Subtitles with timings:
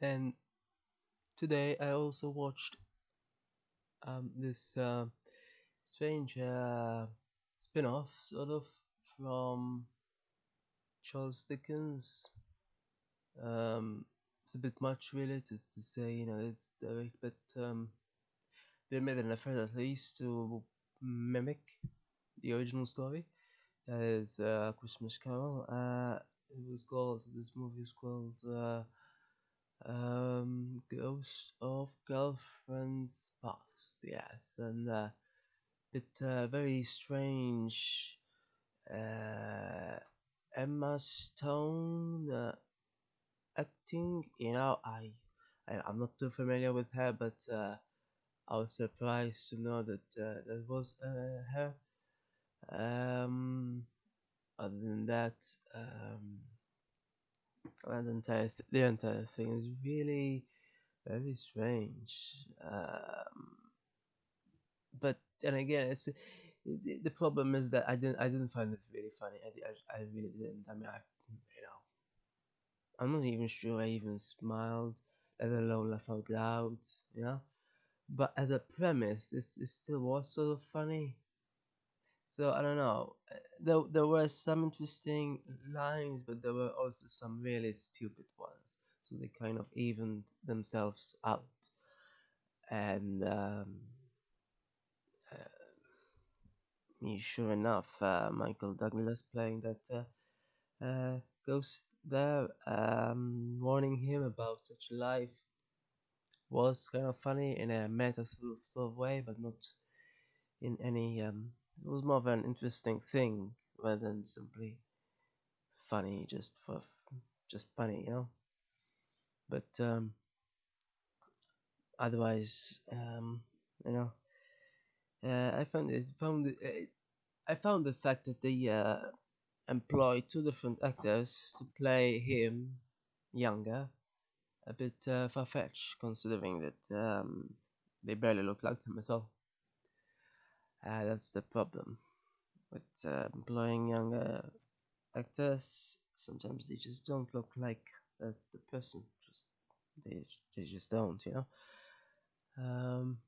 [0.00, 0.34] and
[1.36, 2.76] today I also watched
[4.06, 5.06] um, this uh,
[5.86, 7.06] strange uh,
[7.58, 8.64] spin-off, sort of,
[9.18, 9.86] from
[11.02, 12.26] Charles Dickens.
[13.42, 14.04] Um,
[14.44, 17.88] it's a bit much, really, to, to say, you know, it's direct, but um,
[18.90, 20.62] they made an effort at least to
[21.02, 21.60] mimic
[22.42, 23.24] the original story.
[23.88, 25.66] That is uh, Christmas Carol.
[25.68, 26.18] Uh,
[26.50, 28.82] it was called, this movie was called uh,
[29.86, 35.08] um, Ghost of Girlfriend's Past, yes, and uh,
[35.92, 38.18] it uh, very strange.
[38.90, 39.98] Uh,
[40.56, 42.54] Emma Stone uh,
[43.56, 45.12] acting, you know, I,
[45.68, 47.76] I I'm not too familiar with her, but uh,
[48.48, 51.74] I was surprised to know that uh, that was uh, her.
[52.70, 53.86] Um,
[54.58, 55.36] other than that,
[55.74, 56.40] um,
[57.86, 60.44] the entire th- the entire thing is really
[61.06, 62.46] very strange.
[62.62, 63.70] Um,
[65.00, 68.80] but and again, it's it, the problem is that I didn't I didn't find it
[68.92, 69.38] really funny.
[69.44, 69.50] I,
[69.96, 70.64] I, I really didn't.
[70.70, 70.98] I mean, I
[71.56, 71.78] you know,
[73.00, 74.94] I'm not even sure I even smiled,
[75.40, 76.78] let alone laugh out loud.
[77.14, 77.40] You know,
[78.08, 81.16] but as a premise, this it still was sort of funny.
[82.30, 83.16] So I don't know.
[83.30, 88.78] uh, There there were some interesting lines, but there were also some really stupid ones.
[89.04, 91.44] So they kind of evened themselves out.
[92.70, 93.80] And um,
[95.32, 95.46] uh,
[97.18, 104.64] sure enough, uh, Michael Douglas playing that uh, uh, ghost there, um, warning him about
[104.64, 105.30] such life
[106.50, 109.54] was kind of funny in a meta sort of, sort of way, but not
[110.60, 111.20] in any.
[111.22, 111.52] Um,
[111.84, 114.78] it was more of an interesting thing rather than simply
[115.88, 116.80] funny, just for
[117.48, 118.28] just funny, you know.
[119.50, 120.14] But um,
[121.98, 123.42] otherwise, um,
[123.84, 124.12] you know,
[125.24, 128.98] uh, I found it found it, uh, I found the fact that they uh,
[129.68, 132.76] employ two different actors to play him
[133.32, 133.88] younger
[134.66, 137.50] a bit uh, far fetched, considering that um,
[138.04, 139.30] they barely look like him at all.
[140.86, 141.98] Uh, that's the problem
[142.72, 144.50] with uh, employing younger
[145.16, 145.98] actors.
[146.16, 147.82] Sometimes they just don't look like
[148.22, 149.02] uh, the person.
[149.26, 149.46] Just
[150.04, 150.24] they
[150.56, 151.46] they just don't, you know.
[152.58, 153.18] Um,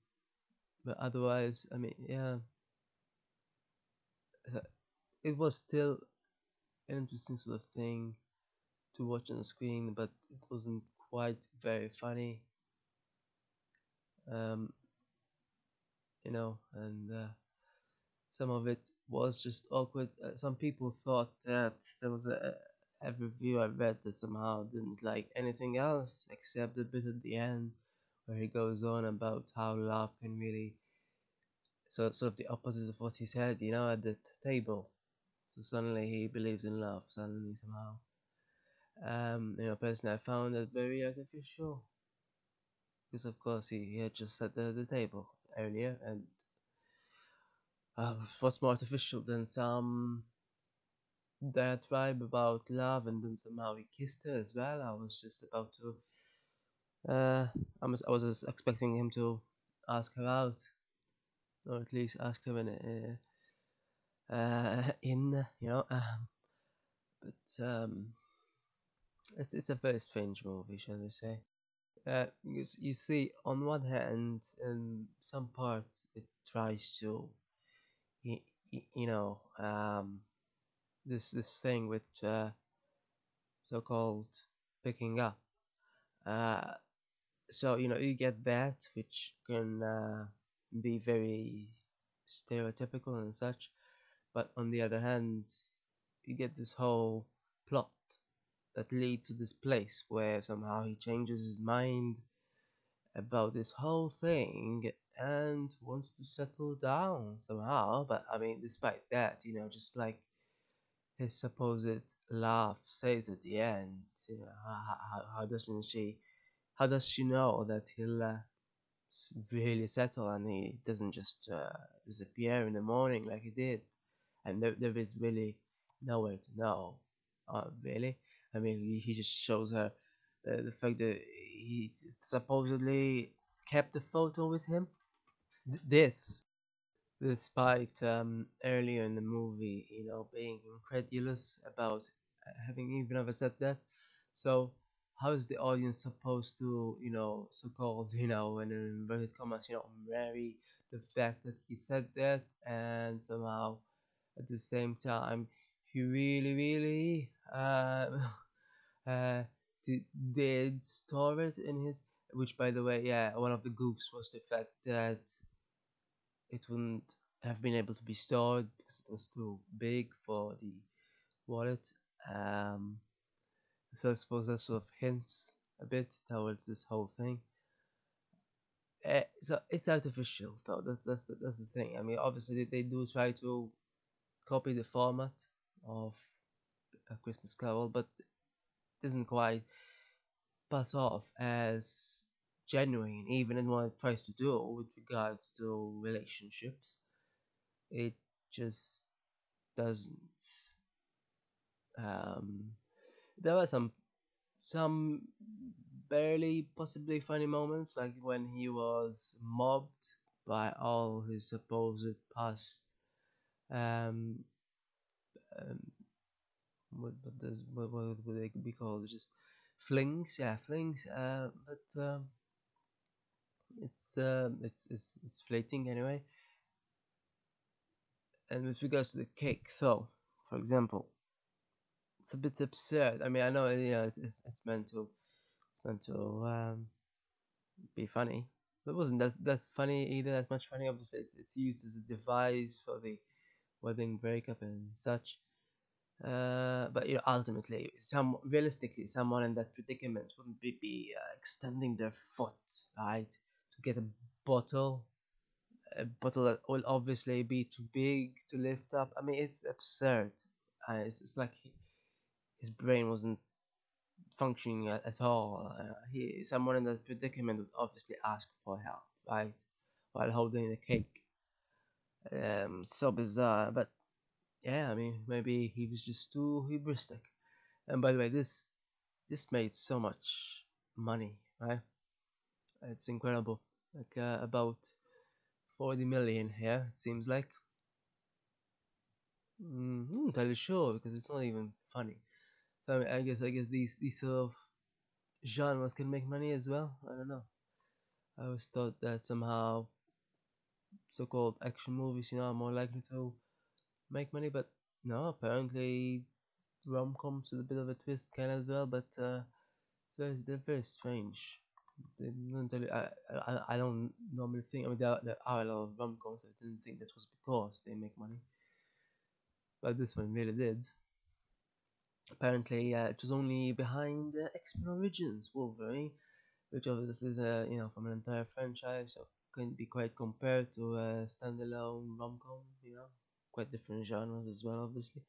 [0.85, 2.39] but otherwise, I mean, yeah,
[5.25, 5.99] it was still
[6.89, 8.15] an interesting sort of thing
[8.97, 12.41] to watch on the screen, but it wasn't quite very funny.
[14.31, 14.73] Um,
[16.25, 17.29] you know, and uh,
[18.33, 20.11] some of it was just awkward.
[20.25, 22.57] Uh, some people thought that there was a,
[23.03, 27.37] a review I read that somehow didn't like anything else except the bit at the
[27.37, 27.73] end
[28.27, 30.77] where he goes on about how love can really
[31.89, 34.91] so sort of the opposite of what he said, you know, at the table.
[35.49, 37.05] So suddenly he believes in love.
[37.09, 37.99] Suddenly somehow,
[39.05, 41.85] um, you know, personally I found that very artificial
[43.11, 45.29] because of course he, he had just sat at the table
[45.59, 46.25] earlier and
[47.97, 50.25] uh, what's more artificial than some
[51.53, 54.81] diatribe about love and then somehow he kissed her as well.
[54.83, 55.97] I was just about to,
[57.09, 57.47] uh,
[57.81, 59.41] I was, I was expecting him to
[59.89, 60.59] ask her out,
[61.67, 63.19] or at least ask her in,
[64.31, 66.29] uh, uh, in you know, um,
[67.23, 68.07] but um,
[69.37, 71.39] it's, it's a very strange movie, shall we say.
[72.07, 77.29] Uh, you see, on one hand, in some parts, it tries to,
[78.23, 78.39] you,
[78.95, 80.21] you know, um,
[81.07, 82.51] this this thing with uh,
[83.63, 84.29] so-called
[84.85, 85.39] picking up.
[86.27, 86.73] Uh,
[87.51, 90.27] so you know, you get that, which can uh,
[90.83, 91.69] be very
[92.29, 93.71] stereotypical and such,
[94.35, 95.45] but on the other hand,
[96.25, 97.27] you get this whole
[97.69, 97.91] plot
[98.75, 102.17] that leads to this place where somehow he changes his mind
[103.17, 108.05] about this whole thing and wants to settle down somehow.
[108.05, 110.19] But I mean, despite that, you know, just like
[111.19, 116.19] his supposed love says at the end, you know, how, how, how doesn't she,
[116.75, 118.37] how does she know that he'll uh,
[119.53, 121.71] really settle and he doesn't just uh,
[122.07, 123.81] disappear in the morning like he did?
[124.45, 125.57] And there, there is really
[126.03, 126.97] nowhere to know,
[127.49, 128.19] uh, really.
[128.55, 129.93] I mean, he, he just shows her
[130.49, 131.21] uh, the fact that
[131.53, 131.91] he
[132.23, 133.33] supposedly
[133.69, 134.89] kept the photo with him.
[135.69, 136.47] Th- This,
[137.21, 142.03] despite um, earlier in the movie, you know, being incredulous about
[142.47, 143.79] uh, having even ever said that.
[144.35, 144.73] So,
[145.17, 149.77] how is the audience supposed to, you know, so-called, you know, in inverted commas, you
[149.77, 150.57] know, marry
[150.93, 153.79] the fact that he said that, and somehow
[154.39, 155.49] at the same time
[155.87, 158.07] he really, really uh,
[159.07, 159.43] uh,
[160.33, 162.03] did store it in his.
[162.35, 165.21] Which, by the way, yeah, one of the goofs was the fact that
[166.53, 170.73] it wouldn't have been able to be stored because it was too big for the
[171.47, 171.89] wallet.
[172.33, 172.99] Um,
[173.95, 177.41] so I suppose that sort of hints a bit towards this whole thing.
[179.05, 180.81] Uh, so it's artificial, though.
[180.87, 181.97] That's that's the, that's the thing.
[181.99, 183.69] I mean, obviously they, they do try to
[184.47, 185.33] copy the format
[185.89, 186.15] of
[187.11, 188.27] a Christmas Carol, but it
[189.03, 189.65] doesn't quite
[190.71, 192.27] pass off as
[192.67, 196.99] genuine, even in what it tries to do with regards to relationships.
[197.91, 198.15] It
[198.53, 199.07] just
[199.77, 200.19] doesn't.
[201.99, 202.73] Um,
[203.39, 203.93] there were some
[204.65, 205.23] some
[206.09, 210.15] barely possibly funny moments, like when he was mobbed
[210.47, 212.83] by all his supposed past
[213.71, 214.45] um,
[215.59, 215.79] um
[216.93, 219.09] what what does what, what would they be called?
[219.09, 219.33] Just
[219.79, 221.07] flings, yeah, flings.
[221.07, 222.27] Uh, but um,
[223.81, 226.23] it's um, it's it's it's flating anyway.
[228.51, 230.09] And with regards to the cake, so
[230.49, 231.09] for example,
[232.21, 233.23] it's a bit absurd.
[233.23, 235.09] I mean, I know you know it's it's, it's meant to
[235.73, 236.87] it's meant to um,
[237.97, 238.47] be funny,
[238.85, 240.33] but it wasn't that that funny either.
[240.33, 240.89] That much funny.
[240.89, 243.19] Obviously, it's, it's used as a device for the
[243.81, 245.39] wedding breakup and such.
[246.25, 251.37] Uh, but you know, ultimately, some realistically, someone in that predicament wouldn't be, be uh,
[251.37, 252.53] extending their foot,
[252.97, 253.27] right,
[253.83, 254.05] get a
[254.45, 255.05] bottle,
[255.97, 259.13] a bottle that will obviously be too big to lift up.
[259.17, 260.33] I mean, it's absurd.
[260.89, 261.73] Uh, it's, it's like he,
[262.59, 263.39] his brain wasn't
[264.39, 265.75] functioning at, at all.
[265.79, 269.53] Uh, he, someone in that predicament would obviously ask for help, right,
[270.13, 271.23] while holding the cake.
[272.33, 273.89] Um, so bizarre, but
[274.63, 277.21] yeah, I mean, maybe he was just too hubristic.
[277.89, 278.65] And by the way, this
[279.29, 280.65] this made so much
[280.97, 281.81] money, right?
[282.83, 283.61] It's incredible.
[283.95, 284.77] Like uh, about
[285.79, 287.49] 40 million here, it seems like.
[289.63, 292.17] Mm, I'm not entirely sure because it's not even funny.
[292.87, 294.55] So I, guess I guess these these sort of
[295.47, 296.97] genres can make money as well.
[297.09, 297.45] I don't know.
[298.39, 299.87] I always thought that somehow
[301.11, 303.33] so-called action movies, you know, are more likely to
[304.11, 304.71] make money, but
[305.05, 306.25] no, apparently
[306.87, 309.43] rom coms with a bit of a twist can as well, but uh,
[310.09, 311.62] it's very very strange.
[312.93, 313.09] I,
[313.47, 314.87] I I don't normally think.
[314.87, 316.45] I mean, there, there are a lot of rom coms.
[316.47, 318.41] I didn't think that was because they make money,
[319.83, 320.87] but this one really did.
[322.31, 326.11] Apparently, uh, it was only behind uh, X Men Origins Wolverine,
[326.71, 330.73] which obviously is a you know from an entire franchise, so can be quite compared
[330.75, 332.61] to a standalone rom com.
[332.85, 333.09] You know,
[333.53, 335.23] quite different genres as well, obviously.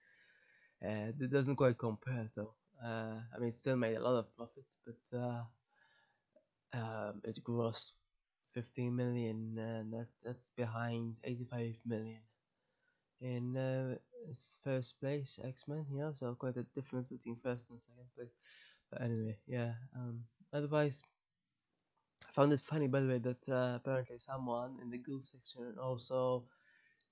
[0.83, 2.53] Uh, it doesn't quite compare though.
[2.83, 5.43] Uh, I mean, it still made a lot of profit, but uh,
[6.73, 7.93] um, it grossed
[8.53, 12.21] 15 million, and that, that's behind 85 million
[13.21, 13.95] in uh,
[14.63, 15.85] first place X Men.
[15.91, 18.33] You know, so quite a difference between first and second place.
[18.91, 19.73] But anyway, yeah.
[19.95, 21.01] Um, otherwise,
[22.27, 25.77] I found it funny, by the way, that uh, apparently someone in the goof section
[25.79, 26.45] also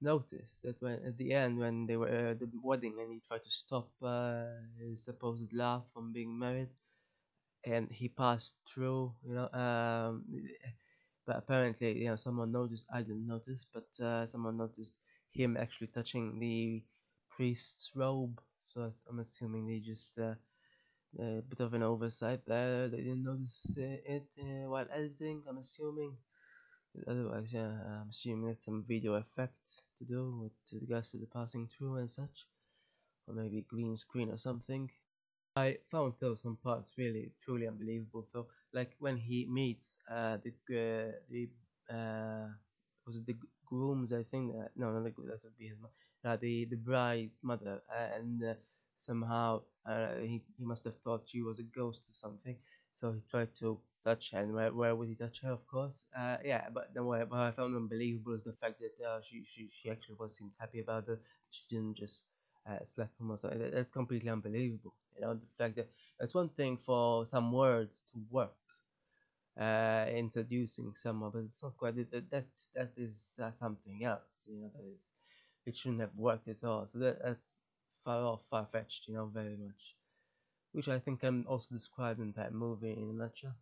[0.02, 3.44] noticed that when at the end when they were at the wedding and he tried
[3.44, 4.46] to stop uh,
[4.80, 6.70] his supposed love from being married
[7.66, 10.24] and he passed through you know um,
[11.26, 14.94] but apparently you know someone noticed i didn't notice but uh, someone noticed
[15.32, 16.84] him actually touching the
[17.30, 18.40] priest's robe.
[18.60, 20.36] So i'm assuming they just uh,
[21.20, 22.88] a bit of an oversight there.
[22.90, 26.18] They didn't notice it uh, while editing i'm assuming.
[27.08, 31.68] Otherwise yeah i'm assuming it's some video effect to do with regards to the passing
[31.68, 32.48] through and such.
[33.28, 34.90] Or maybe green screen or something
[35.56, 40.52] i found those some parts really truly unbelievable So like when he meets uh the
[40.76, 41.50] uh, the
[41.94, 42.48] uh
[43.06, 45.92] was it the grooms i think uh, no no the, that would be his mom
[46.26, 48.54] uh, the the bride's mother uh, and uh,
[48.98, 52.56] somehow uh, he, he must have thought she was a ghost or something
[52.94, 55.52] so he tried to touch her, and where, where would he touch her?
[55.52, 56.68] Of course, uh, yeah.
[56.74, 59.90] But then what, what I found unbelievable is the fact that uh, she, she she
[59.90, 61.20] actually was seemed happy about it.
[61.52, 62.26] She didn't just
[62.70, 63.72] uh, slap him or something.
[63.72, 64.94] That's completely unbelievable.
[65.16, 65.90] You know, the fact that
[66.20, 68.56] it's one thing for some words to work,
[69.60, 72.30] uh, introducing someone, but it's not quite that.
[72.32, 74.46] That that is uh, something else.
[74.48, 75.12] You know, that is
[75.66, 76.88] it shouldn't have worked at all.
[76.92, 77.64] So that that's
[78.04, 79.08] far off, far fetched.
[79.08, 79.96] You know, very much.
[80.74, 83.56] which I think can also describe the entire movie in a nutshell.